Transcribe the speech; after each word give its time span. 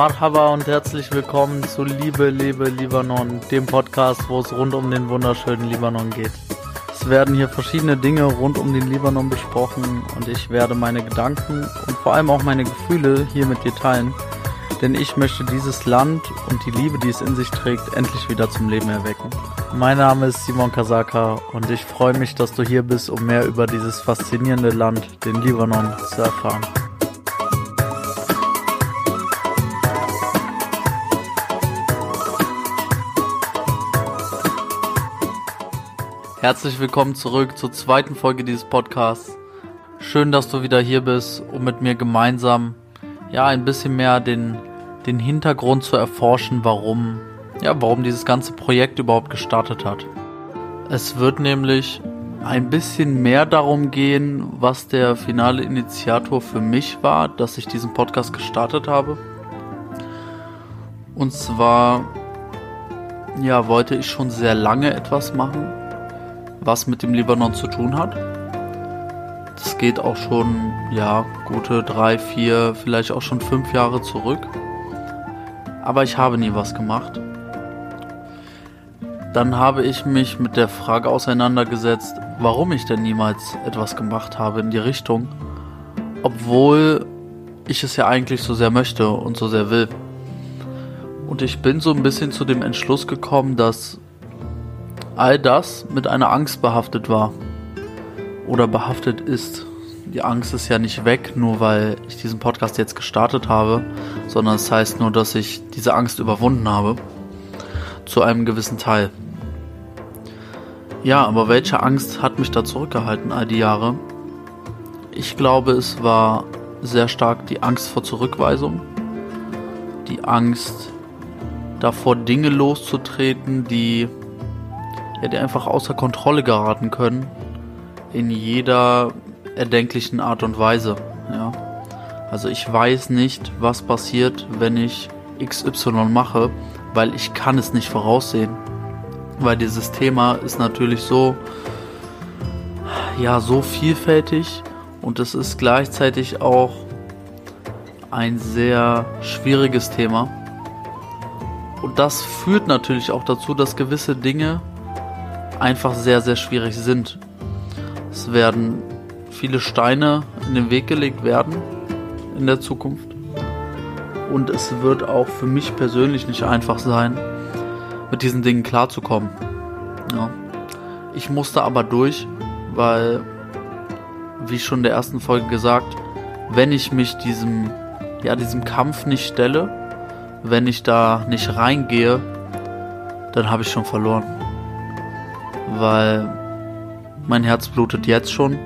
Marhaba 0.00 0.48
und 0.48 0.66
herzlich 0.66 1.12
willkommen 1.12 1.62
zu 1.62 1.84
Liebe, 1.84 2.30
Liebe, 2.30 2.70
Libanon, 2.70 3.38
dem 3.50 3.66
Podcast, 3.66 4.22
wo 4.28 4.40
es 4.40 4.50
rund 4.50 4.72
um 4.72 4.90
den 4.90 5.10
wunderschönen 5.10 5.68
Libanon 5.68 6.08
geht. 6.08 6.32
Es 6.90 7.10
werden 7.10 7.34
hier 7.34 7.50
verschiedene 7.50 7.98
Dinge 7.98 8.24
rund 8.24 8.56
um 8.56 8.72
den 8.72 8.88
Libanon 8.88 9.28
besprochen 9.28 10.02
und 10.16 10.26
ich 10.26 10.48
werde 10.48 10.74
meine 10.74 11.04
Gedanken 11.04 11.68
und 11.86 11.96
vor 11.98 12.14
allem 12.14 12.30
auch 12.30 12.42
meine 12.42 12.64
Gefühle 12.64 13.26
hier 13.34 13.44
mit 13.44 13.62
dir 13.62 13.74
teilen, 13.74 14.14
denn 14.80 14.94
ich 14.94 15.16
möchte 15.16 15.44
dieses 15.44 15.84
Land 15.84 16.22
und 16.48 16.64
die 16.64 16.70
Liebe, 16.70 16.98
die 16.98 17.10
es 17.10 17.20
in 17.20 17.36
sich 17.36 17.50
trägt, 17.50 17.94
endlich 17.94 18.28
wieder 18.30 18.48
zum 18.48 18.70
Leben 18.70 18.88
erwecken. 18.88 19.28
Mein 19.74 19.98
Name 19.98 20.26
ist 20.26 20.46
Simon 20.46 20.72
Kasaka 20.72 21.34
und 21.52 21.68
ich 21.70 21.84
freue 21.84 22.16
mich, 22.16 22.34
dass 22.34 22.54
du 22.54 22.62
hier 22.62 22.82
bist, 22.82 23.10
um 23.10 23.24
mehr 23.26 23.44
über 23.44 23.66
dieses 23.66 24.00
faszinierende 24.00 24.70
Land, 24.70 25.24
den 25.24 25.42
Libanon, 25.42 25.92
zu 26.08 26.22
erfahren. 26.22 26.62
Herzlich 36.40 36.80
willkommen 36.80 37.14
zurück 37.14 37.58
zur 37.58 37.70
zweiten 37.70 38.14
Folge 38.14 38.44
dieses 38.44 38.64
Podcasts. 38.64 39.36
Schön, 39.98 40.32
dass 40.32 40.48
du 40.48 40.62
wieder 40.62 40.80
hier 40.80 41.02
bist, 41.02 41.42
um 41.52 41.64
mit 41.64 41.82
mir 41.82 41.94
gemeinsam 41.94 42.74
ja 43.30 43.46
ein 43.46 43.64
bisschen 43.64 43.96
mehr 43.96 44.20
den, 44.20 44.56
den 45.06 45.18
Hintergrund 45.18 45.82
zu 45.82 45.96
erforschen, 45.96 46.60
warum 46.62 47.20
ja, 47.62 47.80
warum 47.80 48.02
dieses 48.02 48.24
ganze 48.24 48.52
Projekt 48.52 48.98
überhaupt 48.98 49.30
gestartet 49.30 49.84
hat. 49.84 50.06
Es 50.88 51.18
wird 51.18 51.40
nämlich 51.40 52.00
ein 52.42 52.70
bisschen 52.70 53.22
mehr 53.22 53.44
darum 53.44 53.90
gehen, 53.90 54.44
was 54.58 54.88
der 54.88 55.14
finale 55.14 55.62
Initiator 55.62 56.40
für 56.40 56.60
mich 56.60 56.98
war, 57.02 57.28
dass 57.28 57.58
ich 57.58 57.66
diesen 57.66 57.92
Podcast 57.92 58.32
gestartet 58.32 58.88
habe. 58.88 59.18
Und 61.14 61.32
zwar 61.32 62.04
ja, 63.42 63.68
wollte 63.68 63.94
ich 63.94 64.06
schon 64.06 64.30
sehr 64.30 64.54
lange 64.54 64.94
etwas 64.94 65.34
machen, 65.34 65.66
was 66.60 66.86
mit 66.86 67.02
dem 67.02 67.12
Libanon 67.12 67.54
zu 67.54 67.66
tun 67.66 67.96
hat. 67.96 68.16
Das 69.54 69.76
geht 69.76 70.00
auch 70.00 70.16
schon, 70.16 70.72
ja, 70.92 71.26
gute 71.44 71.82
drei, 71.82 72.18
vier, 72.18 72.74
vielleicht 72.74 73.12
auch 73.12 73.22
schon 73.22 73.40
fünf 73.40 73.72
Jahre 73.74 74.00
zurück. 74.00 74.40
Aber 75.82 76.02
ich 76.02 76.18
habe 76.18 76.38
nie 76.38 76.52
was 76.54 76.74
gemacht. 76.74 77.20
Dann 79.32 79.56
habe 79.56 79.84
ich 79.84 80.04
mich 80.04 80.40
mit 80.40 80.56
der 80.56 80.68
Frage 80.68 81.08
auseinandergesetzt, 81.08 82.16
warum 82.40 82.72
ich 82.72 82.84
denn 82.84 83.02
niemals 83.02 83.56
etwas 83.64 83.94
gemacht 83.94 84.38
habe 84.38 84.60
in 84.60 84.70
die 84.70 84.78
Richtung, 84.78 85.28
obwohl 86.22 87.06
ich 87.68 87.84
es 87.84 87.94
ja 87.94 88.08
eigentlich 88.08 88.42
so 88.42 88.54
sehr 88.54 88.70
möchte 88.70 89.08
und 89.08 89.36
so 89.36 89.46
sehr 89.46 89.70
will. 89.70 89.88
Und 91.28 91.42
ich 91.42 91.60
bin 91.60 91.80
so 91.80 91.92
ein 91.92 92.02
bisschen 92.02 92.32
zu 92.32 92.44
dem 92.44 92.62
Entschluss 92.62 93.06
gekommen, 93.06 93.56
dass 93.56 94.00
all 95.14 95.38
das 95.38 95.86
mit 95.88 96.08
einer 96.08 96.32
Angst 96.32 96.60
behaftet 96.60 97.08
war 97.08 97.32
oder 98.48 98.66
behaftet 98.66 99.20
ist. 99.20 99.64
Die 100.12 100.22
Angst 100.22 100.52
ist 100.54 100.68
ja 100.68 100.80
nicht 100.80 101.04
weg, 101.04 101.36
nur 101.36 101.60
weil 101.60 101.96
ich 102.08 102.16
diesen 102.16 102.40
Podcast 102.40 102.78
jetzt 102.78 102.96
gestartet 102.96 103.48
habe, 103.48 103.84
sondern 104.26 104.56
es 104.56 104.70
heißt 104.70 104.98
nur, 104.98 105.12
dass 105.12 105.36
ich 105.36 105.62
diese 105.70 105.94
Angst 105.94 106.18
überwunden 106.18 106.68
habe. 106.68 106.96
Zu 108.06 108.22
einem 108.22 108.44
gewissen 108.44 108.76
Teil. 108.76 109.10
Ja, 111.04 111.24
aber 111.24 111.48
welche 111.48 111.80
Angst 111.80 112.22
hat 112.22 112.40
mich 112.40 112.50
da 112.50 112.64
zurückgehalten 112.64 113.30
all 113.30 113.46
die 113.46 113.58
Jahre? 113.58 113.94
Ich 115.12 115.36
glaube, 115.36 115.72
es 115.72 116.02
war 116.02 116.44
sehr 116.82 117.06
stark 117.06 117.46
die 117.46 117.62
Angst 117.62 117.88
vor 117.88 118.02
Zurückweisung, 118.02 118.80
die 120.08 120.24
Angst 120.24 120.90
davor, 121.78 122.16
Dinge 122.16 122.48
loszutreten, 122.48 123.64
die 123.64 124.08
ja, 125.22 125.28
die 125.28 125.36
einfach 125.36 125.66
außer 125.66 125.94
Kontrolle 125.94 126.42
geraten 126.42 126.90
können. 126.90 127.26
In 128.12 128.30
jeder 128.30 129.12
erdenklichen 129.60 130.20
Art 130.20 130.42
und 130.42 130.58
Weise. 130.58 130.96
Ja. 131.30 131.52
Also 132.30 132.48
ich 132.48 132.70
weiß 132.72 133.10
nicht, 133.10 133.52
was 133.60 133.82
passiert, 133.82 134.46
wenn 134.58 134.78
ich 134.78 135.10
XY 135.38 136.06
mache, 136.06 136.50
weil 136.94 137.14
ich 137.14 137.34
kann 137.34 137.58
es 137.58 137.74
nicht 137.74 137.88
voraussehen. 137.88 138.50
Weil 139.38 139.58
dieses 139.58 139.92
Thema 139.92 140.34
ist 140.36 140.58
natürlich 140.58 141.02
so, 141.02 141.36
ja, 143.20 143.38
so 143.40 143.60
vielfältig 143.60 144.62
und 145.02 145.18
es 145.18 145.34
ist 145.34 145.58
gleichzeitig 145.58 146.40
auch 146.40 146.74
ein 148.10 148.38
sehr 148.38 149.04
schwieriges 149.20 149.90
Thema. 149.90 150.28
Und 151.82 151.98
das 151.98 152.22
führt 152.22 152.66
natürlich 152.66 153.10
auch 153.10 153.24
dazu, 153.24 153.52
dass 153.54 153.76
gewisse 153.76 154.16
Dinge 154.16 154.62
einfach 155.58 155.94
sehr, 155.94 156.22
sehr 156.22 156.36
schwierig 156.36 156.74
sind. 156.74 157.18
Es 158.10 158.32
werden 158.32 158.82
viele 159.40 159.58
Steine 159.58 160.22
in 160.46 160.54
den 160.54 160.70
Weg 160.70 160.86
gelegt 160.86 161.24
werden 161.24 161.56
in 162.38 162.46
der 162.46 162.60
Zukunft. 162.60 163.08
Und 164.30 164.50
es 164.50 164.72
wird 164.82 165.02
auch 165.02 165.26
für 165.26 165.46
mich 165.46 165.74
persönlich 165.74 166.28
nicht 166.28 166.42
einfach 166.42 166.78
sein, 166.78 167.18
mit 168.10 168.22
diesen 168.22 168.42
Dingen 168.42 168.62
klarzukommen. 168.62 169.30
Ja. 170.14 170.28
Ich 171.14 171.30
musste 171.30 171.62
aber 171.62 171.82
durch, 171.82 172.28
weil, 172.74 173.22
wie 174.46 174.58
schon 174.58 174.80
in 174.80 174.82
der 174.84 174.92
ersten 174.92 175.20
Folge 175.20 175.48
gesagt, 175.48 175.96
wenn 176.50 176.70
ich 176.70 176.92
mich 176.92 177.14
diesem, 177.14 177.70
ja, 178.22 178.36
diesem 178.36 178.64
Kampf 178.64 179.06
nicht 179.06 179.26
stelle, 179.26 179.68
wenn 180.42 180.66
ich 180.66 180.82
da 180.82 181.24
nicht 181.28 181.56
reingehe, 181.56 182.20
dann 183.32 183.50
habe 183.50 183.62
ich 183.62 183.70
schon 183.70 183.84
verloren 183.84 184.24
weil 185.78 186.28
mein 187.26 187.44
Herz 187.44 187.68
blutet 187.68 188.06
jetzt 188.06 188.32
schon 188.32 188.58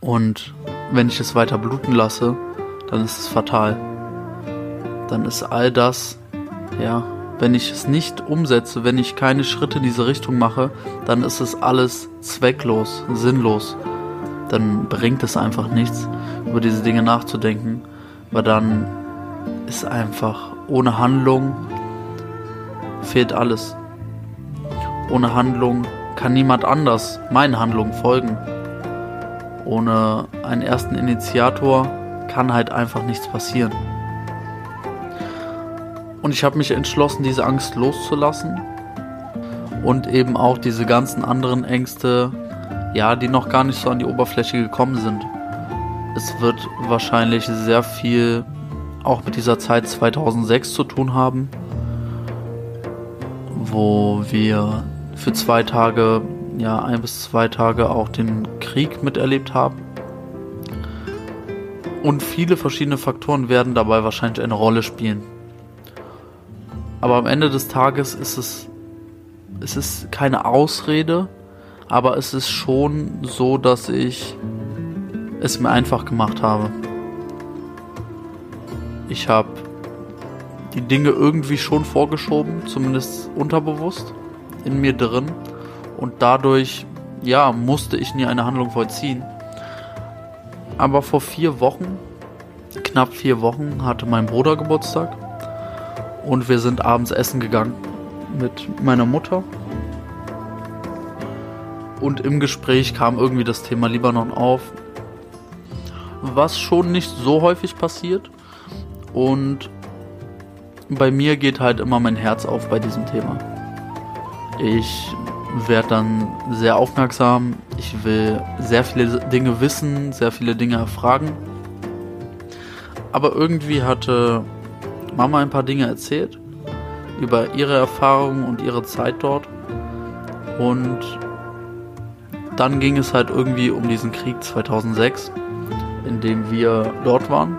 und 0.00 0.54
wenn 0.92 1.08
ich 1.08 1.20
es 1.20 1.34
weiter 1.34 1.58
bluten 1.58 1.92
lasse, 1.92 2.36
dann 2.90 3.04
ist 3.04 3.18
es 3.18 3.28
fatal. 3.28 3.76
Dann 5.08 5.24
ist 5.24 5.42
all 5.42 5.70
das, 5.70 6.18
ja, 6.82 7.02
wenn 7.38 7.54
ich 7.54 7.70
es 7.70 7.86
nicht 7.86 8.20
umsetze, 8.28 8.84
wenn 8.84 8.98
ich 8.98 9.16
keine 9.16 9.44
Schritte 9.44 9.78
in 9.78 9.84
diese 9.84 10.06
Richtung 10.06 10.38
mache, 10.38 10.70
dann 11.06 11.22
ist 11.22 11.40
es 11.40 11.60
alles 11.60 12.08
zwecklos, 12.20 13.04
sinnlos. 13.14 13.76
Dann 14.48 14.88
bringt 14.88 15.22
es 15.22 15.36
einfach 15.36 15.68
nichts, 15.68 16.08
über 16.46 16.60
diese 16.60 16.82
Dinge 16.82 17.02
nachzudenken, 17.02 17.82
weil 18.30 18.42
dann 18.42 18.86
ist 19.66 19.84
einfach 19.84 20.52
ohne 20.66 20.98
Handlung 20.98 21.54
fehlt 23.02 23.32
alles. 23.32 23.76
Ohne 25.10 25.34
Handlung 25.34 25.82
kann 26.16 26.32
niemand 26.32 26.64
anders 26.64 27.18
meinen 27.32 27.58
Handlungen 27.58 27.92
folgen. 27.92 28.36
Ohne 29.70 30.26
einen 30.42 30.62
ersten 30.62 30.96
Initiator 30.96 31.86
kann 32.26 32.52
halt 32.52 32.72
einfach 32.72 33.04
nichts 33.04 33.28
passieren. 33.28 33.72
Und 36.22 36.32
ich 36.32 36.42
habe 36.42 36.58
mich 36.58 36.72
entschlossen, 36.72 37.22
diese 37.22 37.46
Angst 37.46 37.76
loszulassen 37.76 38.60
und 39.84 40.08
eben 40.08 40.36
auch 40.36 40.58
diese 40.58 40.84
ganzen 40.84 41.24
anderen 41.24 41.62
Ängste, 41.62 42.32
ja, 42.94 43.14
die 43.14 43.28
noch 43.28 43.48
gar 43.48 43.62
nicht 43.62 43.80
so 43.80 43.90
an 43.90 44.00
die 44.00 44.04
Oberfläche 44.04 44.60
gekommen 44.60 44.96
sind. 44.96 45.24
Es 46.16 46.40
wird 46.40 46.68
wahrscheinlich 46.88 47.46
sehr 47.46 47.84
viel 47.84 48.44
auch 49.04 49.24
mit 49.24 49.36
dieser 49.36 49.60
Zeit 49.60 49.88
2006 49.88 50.74
zu 50.74 50.82
tun 50.82 51.14
haben, 51.14 51.48
wo 53.54 54.24
wir 54.28 54.82
für 55.14 55.32
zwei 55.32 55.62
Tage, 55.62 56.22
ja, 56.58 56.82
ein 56.82 57.00
bis 57.00 57.22
zwei 57.22 57.48
Tage 57.48 57.90
auch 57.90 58.08
den 58.08 58.46
Krieg 58.60 59.02
miterlebt 59.02 59.54
haben. 59.54 59.82
Und 62.02 62.22
viele 62.22 62.56
verschiedene 62.56 62.98
Faktoren 62.98 63.48
werden 63.48 63.74
dabei 63.74 64.04
wahrscheinlich 64.04 64.42
eine 64.42 64.54
Rolle 64.54 64.82
spielen. 64.82 65.22
Aber 67.00 67.16
am 67.16 67.26
Ende 67.26 67.50
des 67.50 67.68
Tages 67.68 68.14
ist 68.14 68.38
es, 68.38 68.68
es 69.60 69.76
ist 69.76 70.12
keine 70.12 70.44
Ausrede, 70.44 71.28
aber 71.88 72.16
es 72.16 72.34
ist 72.34 72.48
schon 72.48 73.18
so, 73.22 73.58
dass 73.58 73.88
ich 73.88 74.36
es 75.40 75.60
mir 75.60 75.70
einfach 75.70 76.04
gemacht 76.04 76.42
habe. 76.42 76.70
Ich 79.08 79.28
habe 79.28 79.48
die 80.74 80.82
Dinge 80.82 81.10
irgendwie 81.10 81.58
schon 81.58 81.84
vorgeschoben, 81.84 82.66
zumindest 82.66 83.30
unterbewusst 83.34 84.14
in 84.64 84.80
mir 84.80 84.92
drin 84.92 85.26
und 86.00 86.14
dadurch, 86.18 86.86
ja, 87.22 87.52
musste 87.52 87.96
ich 87.96 88.14
nie 88.14 88.26
eine 88.26 88.44
Handlung 88.44 88.70
vollziehen. 88.70 89.22
Aber 90.78 91.02
vor 91.02 91.20
vier 91.20 91.60
Wochen, 91.60 91.98
knapp 92.84 93.12
vier 93.12 93.40
Wochen, 93.40 93.84
hatte 93.84 94.06
mein 94.06 94.26
Bruder 94.26 94.56
Geburtstag 94.56 95.14
und 96.26 96.48
wir 96.48 96.58
sind 96.58 96.84
abends 96.84 97.10
essen 97.10 97.40
gegangen 97.40 97.74
mit 98.38 98.82
meiner 98.82 99.06
Mutter 99.06 99.42
Und 102.00 102.20
im 102.20 102.40
Gespräch 102.40 102.94
kam 102.94 103.18
irgendwie 103.18 103.44
das 103.44 103.62
Thema 103.62 103.88
Libanon 103.88 104.32
auf, 104.32 104.62
was 106.22 106.58
schon 106.58 106.92
nicht 106.92 107.10
so 107.10 107.42
häufig 107.42 107.76
passiert. 107.76 108.30
Und 109.12 109.68
bei 110.88 111.10
mir 111.10 111.36
geht 111.36 111.60
halt 111.60 111.78
immer 111.78 112.00
mein 112.00 112.16
Herz 112.16 112.46
auf 112.46 112.70
bei 112.70 112.78
diesem 112.78 113.04
Thema. 113.04 113.36
Ich 114.58 115.14
werde 115.66 115.88
dann 115.88 116.28
sehr 116.52 116.76
aufmerksam. 116.76 117.54
Ich 117.76 118.04
will 118.04 118.40
sehr 118.58 118.84
viele 118.84 119.20
Dinge 119.28 119.60
wissen, 119.60 120.12
sehr 120.12 120.32
viele 120.32 120.54
Dinge 120.54 120.76
erfragen. 120.76 121.32
Aber 123.12 123.34
irgendwie 123.34 123.82
hatte 123.82 124.44
Mama 125.16 125.38
ein 125.38 125.50
paar 125.50 125.62
Dinge 125.62 125.86
erzählt 125.86 126.38
über 127.20 127.54
ihre 127.54 127.76
Erfahrungen 127.76 128.44
und 128.44 128.62
ihre 128.62 128.82
Zeit 128.82 129.16
dort. 129.20 129.46
Und 130.58 130.98
dann 132.56 132.80
ging 132.80 132.96
es 132.96 133.14
halt 133.14 133.30
irgendwie 133.30 133.70
um 133.70 133.88
diesen 133.88 134.12
Krieg 134.12 134.42
2006, 134.42 135.32
in 136.06 136.20
dem 136.20 136.50
wir 136.50 136.92
dort 137.04 137.30
waren. 137.30 137.58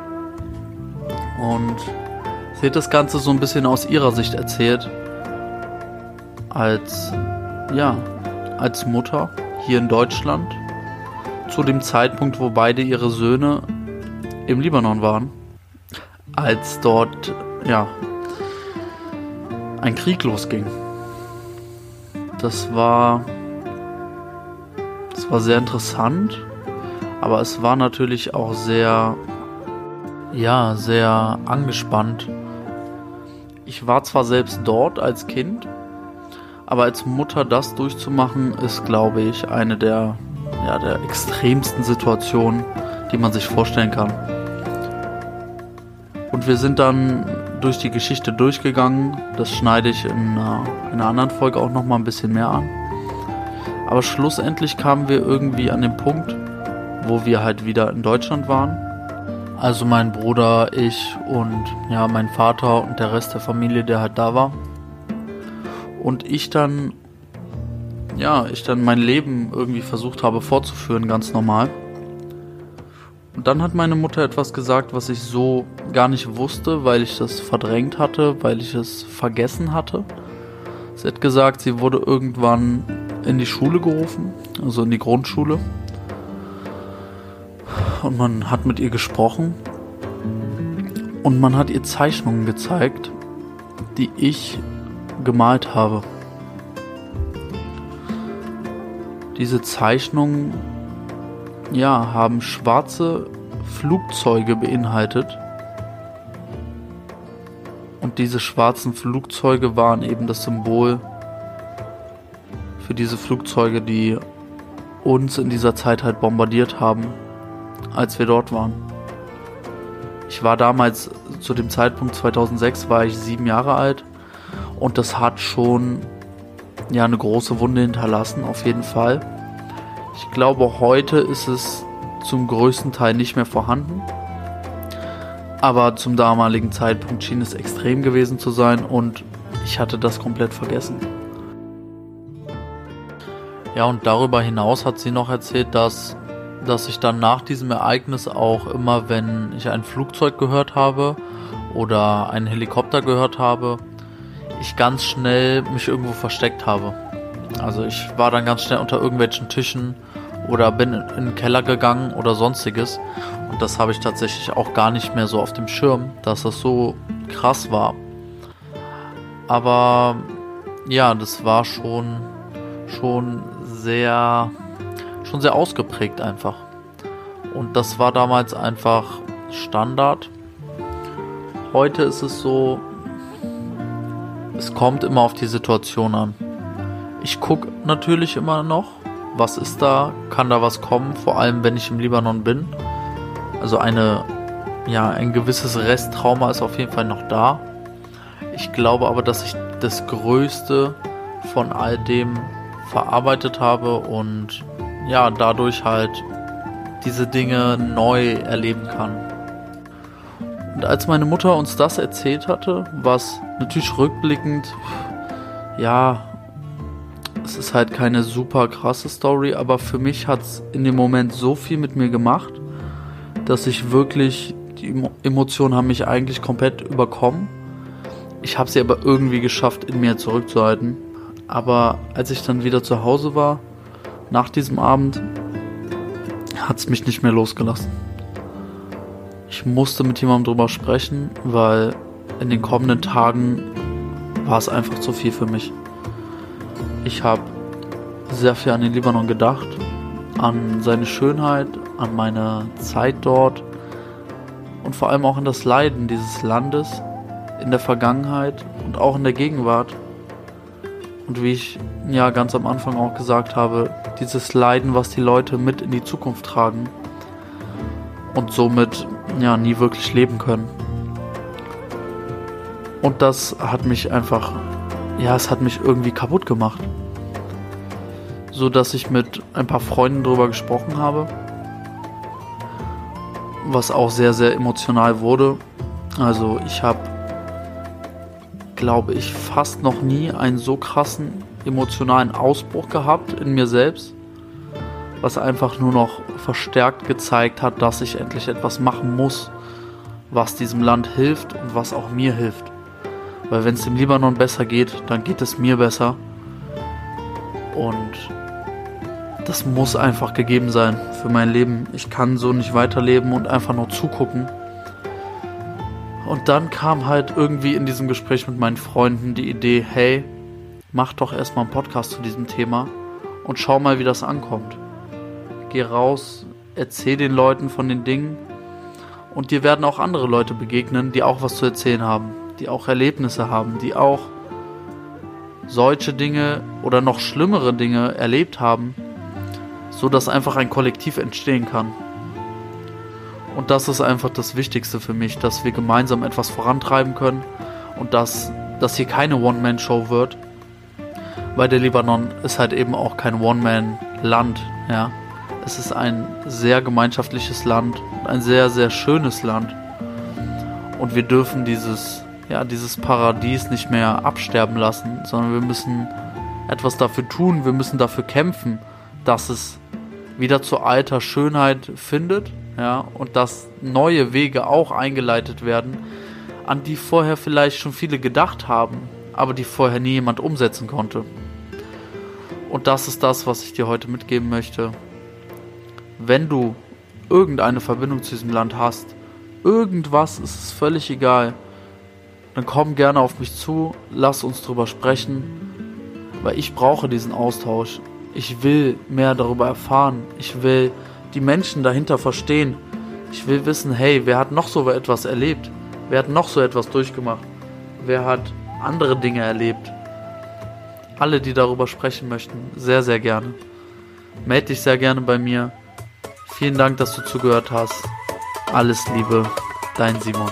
Und 1.42 1.76
sie 2.60 2.68
hat 2.68 2.76
das 2.76 2.90
Ganze 2.90 3.20
so 3.20 3.32
ein 3.32 3.40
bisschen 3.40 3.66
aus 3.66 3.88
ihrer 3.88 4.12
Sicht 4.12 4.34
erzählt. 4.34 4.90
Als, 6.50 7.12
ja, 7.74 7.98
als 8.58 8.86
Mutter 8.86 9.30
hier 9.66 9.78
in 9.78 9.88
Deutschland. 9.88 10.52
Zu 11.50 11.64
dem 11.64 11.82
Zeitpunkt, 11.82 12.40
wo 12.40 12.50
beide 12.50 12.82
ihre 12.82 13.10
Söhne 13.10 13.62
im 14.48 14.60
Libanon 14.62 15.02
waren. 15.02 15.30
Als 16.36 16.80
dort, 16.80 17.34
ja, 17.66 17.88
ein 19.82 19.96
Krieg 19.96 20.24
losging. 20.24 20.66
Das 22.40 22.74
war, 22.74 23.26
das 25.14 25.30
war 25.30 25.40
sehr 25.42 25.58
interessant, 25.58 26.40
aber 27.20 27.42
es 27.42 27.62
war 27.62 27.76
natürlich 27.76 28.34
auch 28.34 28.54
sehr, 28.54 29.16
ja, 30.34 30.76
sehr 30.76 31.40
angespannt. 31.46 32.28
Ich 33.66 33.86
war 33.86 34.04
zwar 34.04 34.24
selbst 34.24 34.62
dort 34.64 35.00
als 35.00 35.28
Kind, 35.28 35.68
aber 36.72 36.84
als 36.84 37.06
Mutter 37.06 37.44
das 37.44 37.76
durchzumachen, 37.76 38.54
ist, 38.54 38.86
glaube 38.86 39.20
ich, 39.20 39.50
eine 39.50 39.76
der, 39.76 40.16
ja, 40.66 40.80
der 40.80 41.04
extremsten 41.04 41.84
Situationen, 41.84 42.64
die 43.12 43.18
man 43.18 43.34
sich 43.34 43.46
vorstellen 43.46 43.92
kann. 43.92 44.10
Und 46.32 46.48
wir 46.48 46.56
sind 46.56 46.80
dann 46.80 47.26
durch 47.60 47.78
die 47.80 47.92
Geschichte 47.92 48.32
durchgegangen. 48.32 49.18
Das 49.36 49.52
schneide 49.52 49.90
ich 49.90 50.06
in 50.06 50.12
einer, 50.12 50.64
in 50.88 50.94
einer 50.94 51.08
anderen 51.08 51.30
Folge 51.30 51.60
auch 51.60 51.70
nochmal 51.70 52.00
ein 52.00 52.06
bisschen 52.06 52.32
mehr 52.32 52.48
an. 52.48 52.70
Aber 53.90 54.02
schlussendlich 54.02 54.78
kamen 54.78 55.10
wir 55.10 55.20
irgendwie 55.20 55.72
an 55.72 55.82
den 55.82 55.98
Punkt, 55.98 56.34
wo 57.06 57.26
wir 57.26 57.44
halt 57.44 57.66
wieder 57.66 57.90
in 57.90 58.02
Deutschland 58.02 58.48
waren. 58.48 58.78
Also 59.60 59.84
mein 59.84 60.14
Bruder, 60.14 60.72
ich 60.72 61.18
und 61.28 61.66
ja, 61.90 62.08
mein 62.08 62.30
Vater 62.30 62.82
und 62.82 62.98
der 62.98 63.12
Rest 63.12 63.34
der 63.34 63.42
Familie, 63.42 63.84
der 63.84 64.00
halt 64.00 64.18
da 64.18 64.34
war. 64.34 64.54
Und 66.02 66.26
ich 66.30 66.50
dann, 66.50 66.94
ja, 68.18 68.48
ich 68.48 68.64
dann 68.64 68.84
mein 68.84 69.00
Leben 69.00 69.52
irgendwie 69.54 69.82
versucht 69.82 70.24
habe 70.24 70.42
fortzuführen, 70.42 71.08
ganz 71.08 71.34
normal. 71.34 71.70
Und 73.36 73.48
dann 73.48 73.62
hat 73.62 73.76
meine 73.76 73.96
Mutter 73.96 74.24
etwas 74.24 74.54
gesagt, 74.54 74.94
was 74.94 75.10
ich 75.10 75.20
so 75.20 75.66
gar 75.94 76.08
nicht 76.08 76.36
wusste, 76.38 76.84
weil 76.84 77.02
ich 77.02 77.18
das 77.18 77.40
verdrängt 77.40 77.98
hatte, 77.98 78.44
weil 78.44 78.60
ich 78.60 78.74
es 78.74 79.04
vergessen 79.04 79.74
hatte. 79.74 80.04
Sie 80.96 81.08
hat 81.08 81.22
gesagt, 81.22 81.62
sie 81.62 81.80
wurde 81.80 82.00
irgendwann 82.00 82.84
in 83.24 83.38
die 83.38 83.46
Schule 83.46 83.80
gerufen, 83.80 84.34
also 84.62 84.84
in 84.84 84.92
die 84.92 85.00
Grundschule. 85.00 85.60
Und 88.02 88.18
man 88.18 88.50
hat 88.50 88.66
mit 88.66 88.80
ihr 88.80 88.90
gesprochen. 88.90 89.54
Und 91.24 91.40
man 91.40 91.56
hat 91.56 91.70
ihr 91.70 91.84
Zeichnungen 91.84 92.46
gezeigt, 92.46 93.12
die 93.98 94.10
ich 94.18 94.60
gemalt 95.22 95.74
habe. 95.76 96.02
Diese 99.38 99.62
Zeichnungen 99.62 100.54
ja, 101.72 102.14
haben 102.14 102.42
schwarze 102.42 103.28
Flugzeuge 103.66 104.56
beinhaltet. 104.56 105.38
Und 108.02 108.18
diese 108.18 108.40
schwarzen 108.40 108.94
Flugzeuge 108.94 109.76
waren 109.76 110.04
eben 110.04 110.28
das 110.28 110.44
Symbol 110.44 111.00
für 112.86 112.94
diese 112.94 113.18
Flugzeuge, 113.18 113.82
die 113.82 114.18
uns 115.04 115.38
in 115.38 115.50
dieser 115.50 115.76
Zeit 115.76 116.04
halt 116.04 116.20
bombardiert 116.20 116.80
haben, 116.80 117.08
als 117.96 118.20
wir 118.20 118.26
dort 118.26 118.52
waren. 118.52 118.74
Ich 120.30 120.44
war 120.44 120.58
damals, 120.58 121.10
zu 121.40 121.54
dem 121.54 121.70
Zeitpunkt 121.70 122.16
2006, 122.16 122.90
war 122.90 123.06
ich 123.06 123.18
sieben 123.18 123.46
Jahre 123.48 123.76
alt 123.76 124.04
und 124.82 124.98
das 124.98 125.20
hat 125.20 125.40
schon 125.40 126.00
ja 126.92 127.06
eine 127.06 127.18
große 127.18 127.60
Wunde 127.60 127.82
hinterlassen, 127.82 128.44
auf 128.44 128.66
jeden 128.66 128.84
Fall. 128.84 129.22
Ich 130.18 130.30
glaube, 130.32 130.80
heute 130.80 131.20
ist 131.20 131.48
es 131.48 131.86
zum 132.26 132.48
größten 132.48 132.92
Teil 132.92 133.14
nicht 133.14 133.36
mehr 133.36 133.46
vorhanden. 133.46 134.02
Aber 135.62 135.96
zum 135.96 136.16
damaligen 136.16 136.72
Zeitpunkt 136.72 137.24
schien 137.24 137.42
es 137.42 137.54
extrem 137.54 138.02
gewesen 138.02 138.40
zu 138.40 138.50
sein 138.50 138.84
und 138.84 139.24
ich 139.64 139.80
hatte 139.80 140.00
das 140.00 140.20
komplett 140.20 140.52
vergessen. 140.52 140.96
Ja, 143.76 143.86
und 143.86 144.06
darüber 144.08 144.42
hinaus 144.42 144.84
hat 144.84 144.98
sie 144.98 145.12
noch 145.12 145.30
erzählt, 145.30 145.76
dass, 145.76 146.18
dass 146.66 146.90
ich 146.90 147.00
dann 147.00 147.20
nach 147.20 147.42
diesem 147.42 147.70
Ereignis 147.70 148.28
auch 148.28 148.66
immer, 148.66 149.08
wenn 149.10 149.54
ich 149.56 149.70
ein 149.70 149.84
Flugzeug 149.84 150.40
gehört 150.40 150.74
habe 150.74 151.16
oder 151.76 152.32
einen 152.32 152.48
Helikopter 152.48 153.02
gehört 153.02 153.38
habe, 153.38 153.78
ich 154.62 154.76
ganz 154.76 155.04
schnell 155.04 155.64
mich 155.64 155.88
irgendwo 155.88 156.14
versteckt 156.14 156.66
habe. 156.66 156.94
Also 157.60 157.84
ich 157.84 158.10
war 158.18 158.32
dann 158.32 158.46
ganz 158.46 158.64
schnell 158.64 158.80
unter 158.80 159.02
irgendwelchen 159.02 159.50
Tischen 159.50 159.96
oder 160.48 160.72
bin 160.72 160.94
in 160.94 161.26
den 161.26 161.36
Keller 161.36 161.64
gegangen 161.64 162.14
oder 162.14 162.36
sonstiges. 162.36 163.00
Und 163.52 163.62
das 163.62 163.80
habe 163.80 163.92
ich 163.92 164.00
tatsächlich 164.00 164.56
auch 164.56 164.74
gar 164.74 164.92
nicht 164.92 165.16
mehr 165.16 165.28
so 165.28 165.42
auf 165.42 165.54
dem 165.54 165.68
Schirm, 165.68 166.12
dass 166.22 166.44
das 166.44 166.60
so 166.60 166.96
krass 167.28 167.72
war. 167.72 167.94
Aber 169.48 170.16
ja, 170.88 171.14
das 171.14 171.44
war 171.44 171.66
schon, 171.66 172.22
schon 172.88 173.44
sehr, 173.64 174.50
schon 175.24 175.42
sehr 175.42 175.56
ausgeprägt 175.56 176.22
einfach. 176.22 176.56
Und 177.54 177.76
das 177.76 178.00
war 178.00 178.12
damals 178.12 178.54
einfach 178.54 179.20
Standard. 179.52 180.30
Heute 181.74 182.04
ist 182.04 182.22
es 182.22 182.42
so, 182.42 182.80
kommt 184.82 185.04
immer 185.04 185.22
auf 185.22 185.36
die 185.36 185.46
Situation 185.46 186.16
an. 186.16 186.34
Ich 187.22 187.40
gucke 187.40 187.68
natürlich 187.86 188.36
immer 188.36 188.64
noch, 188.64 188.86
was 189.38 189.60
ist 189.60 189.80
da, 189.80 190.12
kann 190.32 190.50
da 190.50 190.64
was 190.64 190.82
kommen, 190.82 191.16
vor 191.16 191.40
allem 191.40 191.64
wenn 191.64 191.78
ich 191.78 191.92
im 191.92 192.00
Libanon 192.00 192.44
bin. 192.44 192.66
Also 193.62 193.78
eine, 193.78 194.26
ja, 194.88 195.12
ein 195.12 195.34
gewisses 195.34 195.78
Resttrauma 195.78 196.50
ist 196.50 196.64
auf 196.64 196.80
jeden 196.80 196.92
Fall 196.92 197.06
noch 197.06 197.22
da. 197.28 197.60
Ich 198.56 198.72
glaube 198.72 199.08
aber, 199.08 199.22
dass 199.22 199.44
ich 199.44 199.56
das 199.82 200.08
Größte 200.08 200.96
von 201.54 201.72
all 201.72 202.00
dem 202.00 202.40
verarbeitet 202.90 203.60
habe 203.60 203.98
und 203.98 204.66
ja, 205.08 205.30
dadurch 205.30 205.84
halt 205.84 206.24
diese 207.06 207.28
Dinge 207.28 207.78
neu 207.78 208.32
erleben 208.32 208.88
kann. 208.88 209.16
Und 210.74 210.86
als 210.86 211.06
meine 211.06 211.26
Mutter 211.26 211.56
uns 211.56 211.76
das 211.76 212.00
erzählt 212.00 212.48
hatte, 212.48 212.86
was 212.94 213.40
natürlich 213.62 213.98
rückblickend, 213.98 214.76
ja, 215.78 216.28
es 217.44 217.58
ist 217.58 217.74
halt 217.74 217.94
keine 217.94 218.24
super 218.24 218.68
krasse 218.68 219.10
Story, 219.10 219.54
aber 219.54 219.80
für 219.80 219.98
mich 219.98 220.28
hat 220.28 220.42
es 220.42 220.64
in 220.74 220.84
dem 220.84 220.96
Moment 220.96 221.34
so 221.34 221.56
viel 221.56 221.78
mit 221.78 221.96
mir 221.96 222.10
gemacht, 222.10 222.54
dass 223.46 223.68
ich 223.68 223.92
wirklich, 223.92 224.54
die 224.78 225.04
Emotionen 225.24 225.76
haben 225.76 225.88
mich 225.88 226.08
eigentlich 226.08 226.42
komplett 226.42 226.82
überkommen. 226.82 227.48
Ich 228.42 228.58
habe 228.58 228.70
sie 228.70 228.80
aber 228.80 229.00
irgendwie 229.04 229.42
geschafft, 229.42 229.84
in 229.86 230.00
mir 230.00 230.18
zurückzuhalten. 230.18 230.98
Aber 231.48 232.00
als 232.14 232.32
ich 232.32 232.44
dann 232.44 232.64
wieder 232.64 232.82
zu 232.84 233.04
Hause 233.04 233.36
war, 233.36 233.60
nach 234.30 234.50
diesem 234.50 234.80
Abend, 234.80 235.22
hat 236.56 236.78
es 236.78 236.90
mich 236.90 237.06
nicht 237.06 237.24
mehr 237.24 237.32
losgelassen. 237.32 237.92
Ich 239.50 239.66
musste 239.66 240.04
mit 240.04 240.22
jemandem 240.22 240.46
drüber 240.46 240.70
sprechen, 240.70 241.30
weil 241.44 241.96
in 242.42 242.50
den 242.50 242.62
kommenden 242.62 243.02
Tagen 243.02 243.62
war 244.46 244.58
es 244.58 244.68
einfach 244.68 245.00
zu 245.00 245.14
viel 245.14 245.32
für 245.32 245.46
mich. 245.46 245.72
Ich 247.06 247.24
habe 247.24 247.42
sehr 248.32 248.56
viel 248.56 248.72
an 248.72 248.82
den 248.82 248.94
Libanon 248.94 249.28
gedacht, 249.28 249.68
an 250.40 250.82
seine 250.82 251.06
Schönheit, 251.06 251.68
an 252.00 252.16
meine 252.16 252.66
Zeit 252.80 253.16
dort 253.22 253.64
und 254.84 254.96
vor 254.96 255.12
allem 255.12 255.24
auch 255.24 255.38
an 255.38 255.46
das 255.46 255.66
Leiden 255.66 256.08
dieses 256.08 256.42
Landes 256.42 257.02
in 257.62 257.70
der 257.70 257.80
Vergangenheit 257.80 258.66
und 258.86 258.98
auch 258.98 259.16
in 259.16 259.24
der 259.24 259.34
Gegenwart. 259.34 259.96
Und 261.28 261.44
wie 261.44 261.52
ich 261.52 261.78
ja 262.10 262.32
ganz 262.32 262.56
am 262.56 262.66
Anfang 262.66 262.98
auch 262.98 263.14
gesagt 263.14 263.56
habe, 263.56 263.92
dieses 264.20 264.56
Leiden, 264.56 264.96
was 264.96 265.12
die 265.12 265.22
Leute 265.22 265.60
mit 265.60 265.84
in 265.84 265.92
die 265.92 266.04
Zukunft 266.04 266.46
tragen 266.46 266.90
und 268.34 268.52
somit 268.52 269.08
ja 269.40 269.58
nie 269.58 269.78
wirklich 269.78 270.14
leben 270.16 270.40
können. 270.40 270.81
Und 273.02 273.22
das 273.22 273.56
hat 273.60 273.86
mich 273.86 274.12
einfach, 274.12 274.54
ja, 275.18 275.36
es 275.36 275.50
hat 275.50 275.62
mich 275.62 275.80
irgendwie 275.84 276.12
kaputt 276.12 276.46
gemacht. 276.46 276.80
So 278.52 278.70
dass 278.70 278.94
ich 278.94 279.10
mit 279.10 279.42
ein 279.54 279.66
paar 279.66 279.80
Freunden 279.80 280.24
drüber 280.24 280.48
gesprochen 280.48 280.98
habe, 280.98 281.28
was 283.66 283.92
auch 283.92 284.12
sehr, 284.12 284.34
sehr 284.34 284.54
emotional 284.54 285.20
wurde. 285.20 285.58
Also 286.20 286.60
ich 286.66 286.84
habe, 286.84 287.00
glaube 288.76 289.14
ich, 289.14 289.34
fast 289.34 289.82
noch 289.82 290.02
nie 290.02 290.32
einen 290.32 290.58
so 290.58 290.76
krassen 290.78 291.44
emotionalen 291.66 292.32
Ausbruch 292.32 292.90
gehabt 292.90 293.34
in 293.40 293.54
mir 293.54 293.68
selbst, 293.68 294.14
was 295.22 295.38
einfach 295.38 295.80
nur 295.80 295.92
noch 295.92 296.22
verstärkt 296.38 297.08
gezeigt 297.08 297.62
hat, 297.62 297.82
dass 297.82 298.02
ich 298.02 298.20
endlich 298.20 298.48
etwas 298.48 298.80
machen 298.80 299.16
muss, 299.16 299.50
was 300.32 300.56
diesem 300.56 300.82
Land 300.82 301.08
hilft 301.08 301.54
und 301.54 301.76
was 301.76 301.94
auch 301.94 302.10
mir 302.10 302.34
hilft. 302.34 302.71
Weil 303.52 303.66
wenn 303.66 303.74
es 303.74 303.84
dem 303.84 303.98
Libanon 303.98 304.36
besser 304.36 304.64
geht, 304.64 305.04
dann 305.08 305.26
geht 305.26 305.42
es 305.42 305.58
mir 305.58 305.76
besser. 305.76 306.16
Und 307.76 308.30
das 309.46 309.66
muss 309.66 309.98
einfach 309.98 310.34
gegeben 310.34 310.72
sein 310.72 310.98
für 311.22 311.28
mein 311.28 311.52
Leben. 311.52 311.86
Ich 311.92 312.10
kann 312.10 312.38
so 312.38 312.54
nicht 312.54 312.74
weiterleben 312.74 313.34
und 313.34 313.50
einfach 313.50 313.76
nur 313.76 313.90
zugucken. 313.90 314.48
Und 316.30 316.48
dann 316.48 316.70
kam 316.70 317.08
halt 317.08 317.34
irgendwie 317.36 317.76
in 317.76 317.86
diesem 317.86 318.08
Gespräch 318.08 318.48
mit 318.48 318.58
meinen 318.58 318.78
Freunden 318.78 319.36
die 319.36 319.50
Idee, 319.50 319.86
hey, 319.86 320.24
mach 320.94 321.12
doch 321.12 321.34
erstmal 321.34 321.66
einen 321.66 321.74
Podcast 321.74 322.12
zu 322.12 322.22
diesem 322.22 322.48
Thema 322.48 322.88
und 323.44 323.60
schau 323.60 323.82
mal, 323.82 324.00
wie 324.00 324.06
das 324.06 324.24
ankommt. 324.24 324.78
Geh 325.72 325.82
raus, 325.82 326.46
erzähl 326.76 327.18
den 327.18 327.34
Leuten 327.34 327.70
von 327.70 327.90
den 327.90 328.06
Dingen 328.06 328.38
und 329.36 329.52
dir 329.52 329.62
werden 329.62 329.84
auch 329.84 330.00
andere 330.00 330.28
Leute 330.28 330.54
begegnen, 330.54 331.12
die 331.12 331.22
auch 331.22 331.42
was 331.42 331.58
zu 331.58 331.66
erzählen 331.66 332.02
haben 332.02 332.41
die 332.62 332.70
auch 332.70 332.88
Erlebnisse 332.88 333.50
haben, 333.50 333.80
die 333.80 333.96
auch 333.96 334.20
solche 335.68 336.14
Dinge 336.14 336.62
oder 336.84 337.02
noch 337.02 337.20
schlimmere 337.20 337.74
Dinge 337.74 338.14
erlebt 338.16 338.60
haben, 338.60 338.94
so 339.90 340.10
dass 340.10 340.30
einfach 340.30 340.58
ein 340.58 340.70
Kollektiv 340.70 341.18
entstehen 341.18 341.66
kann. 341.66 341.92
Und 343.56 343.72
das 343.72 343.88
ist 343.88 344.00
einfach 344.00 344.30
das 344.30 344.56
Wichtigste 344.56 345.00
für 345.00 345.16
mich, 345.16 345.40
dass 345.40 345.66
wir 345.66 345.72
gemeinsam 345.72 346.24
etwas 346.24 346.52
vorantreiben 346.52 347.16
können 347.16 347.44
und 348.00 348.14
dass 348.14 348.52
das 348.80 348.96
hier 348.96 349.08
keine 349.08 349.38
One-Man-Show 349.38 350.10
wird, 350.10 350.38
weil 351.56 351.68
der 351.68 351.80
Libanon 351.80 352.28
ist 352.44 352.60
halt 352.60 352.74
eben 352.74 352.94
auch 352.94 353.18
kein 353.18 353.42
One-Man-Land, 353.42 354.62
ja. 354.88 355.12
Es 355.66 355.78
ist 355.78 355.92
ein 355.94 356.28
sehr 356.48 356.82
gemeinschaftliches 356.82 357.66
Land, 357.66 358.02
ein 358.26 358.42
sehr, 358.42 358.70
sehr 358.70 358.90
schönes 358.90 359.44
Land. 359.44 359.76
Und 360.98 361.14
wir 361.14 361.22
dürfen 361.22 361.66
dieses 361.66 362.24
ja, 362.52 362.66
dieses 362.66 362.98
Paradies 362.98 363.70
nicht 363.70 363.90
mehr 363.90 364.26
absterben 364.26 364.76
lassen, 364.76 365.20
sondern 365.24 365.54
wir 365.54 365.62
müssen 365.62 366.08
etwas 366.68 366.98
dafür 366.98 367.28
tun, 367.30 367.64
wir 367.64 367.72
müssen 367.72 367.98
dafür 367.98 368.26
kämpfen, 368.26 368.78
dass 369.24 369.50
es 369.50 369.80
wieder 370.38 370.62
zur 370.62 370.86
alter 370.86 371.22
Schönheit 371.22 371.92
findet, 371.96 372.52
ja, 372.78 373.06
und 373.14 373.38
dass 373.38 373.70
neue 373.82 374.34
Wege 374.34 374.68
auch 374.68 374.92
eingeleitet 374.92 375.66
werden, 375.66 375.98
an 376.66 376.84
die 376.84 376.98
vorher 376.98 377.38
vielleicht 377.38 377.78
schon 377.78 377.94
viele 377.94 378.20
gedacht 378.20 378.68
haben, 378.68 378.98
aber 379.32 379.54
die 379.54 379.64
vorher 379.64 380.02
nie 380.02 380.14
jemand 380.14 380.42
umsetzen 380.42 380.88
konnte. 380.88 381.24
Und 382.70 382.88
das 382.88 383.08
ist 383.08 383.24
das, 383.24 383.48
was 383.48 383.64
ich 383.64 383.74
dir 383.74 383.88
heute 383.88 384.10
mitgeben 384.10 384.50
möchte. 384.50 384.92
Wenn 386.20 386.50
du 386.50 386.76
irgendeine 387.30 387.80
Verbindung 387.80 388.24
zu 388.24 388.32
diesem 388.32 388.50
Land 388.50 388.78
hast, 388.78 389.16
irgendwas 389.64 390.40
ist 390.40 390.64
es 390.64 390.72
völlig 390.72 391.10
egal 391.10 391.54
dann 392.56 392.66
komm 392.66 392.96
gerne 392.96 393.20
auf 393.20 393.40
mich 393.40 393.56
zu, 393.56 393.96
lass 394.12 394.44
uns 394.44 394.62
drüber 394.62 394.88
sprechen, 394.88 395.44
weil 396.44 396.58
ich 396.58 396.76
brauche 396.76 397.08
diesen 397.08 397.32
Austausch. 397.32 398.02
Ich 398.34 398.64
will 398.64 398.98
mehr 399.10 399.36
darüber 399.36 399.68
erfahren. 399.68 400.24
Ich 400.38 400.62
will 400.64 400.92
die 401.34 401.42
Menschen 401.42 401.84
dahinter 401.84 402.18
verstehen. 402.18 402.76
Ich 403.32 403.48
will 403.48 403.66
wissen, 403.66 403.94
hey, 403.94 404.22
wer 404.26 404.38
hat 404.38 404.52
noch 404.52 404.68
so 404.68 404.90
etwas 404.90 405.26
erlebt? 405.26 405.70
Wer 406.10 406.20
hat 406.20 406.30
noch 406.30 406.48
so 406.48 406.60
etwas 406.62 406.90
durchgemacht? 406.90 407.44
Wer 408.06 408.26
hat 408.26 408.54
andere 408.84 409.16
Dinge 409.18 409.42
erlebt? 409.42 409.92
Alle, 411.20 411.40
die 411.40 411.54
darüber 411.54 411.88
sprechen 411.88 412.28
möchten, 412.28 412.72
sehr, 412.76 413.04
sehr 413.04 413.20
gerne. 413.20 413.54
Meld 414.46 414.70
dich 414.70 414.82
sehr 414.82 414.98
gerne 414.98 415.22
bei 415.22 415.38
mir. 415.38 415.72
Vielen 416.56 416.78
Dank, 416.78 416.98
dass 416.98 417.16
du 417.16 417.24
zugehört 417.24 417.72
hast. 417.72 418.04
Alles 418.74 419.06
Liebe, 419.14 419.46
dein 419.98 420.20
Simon. 420.20 420.52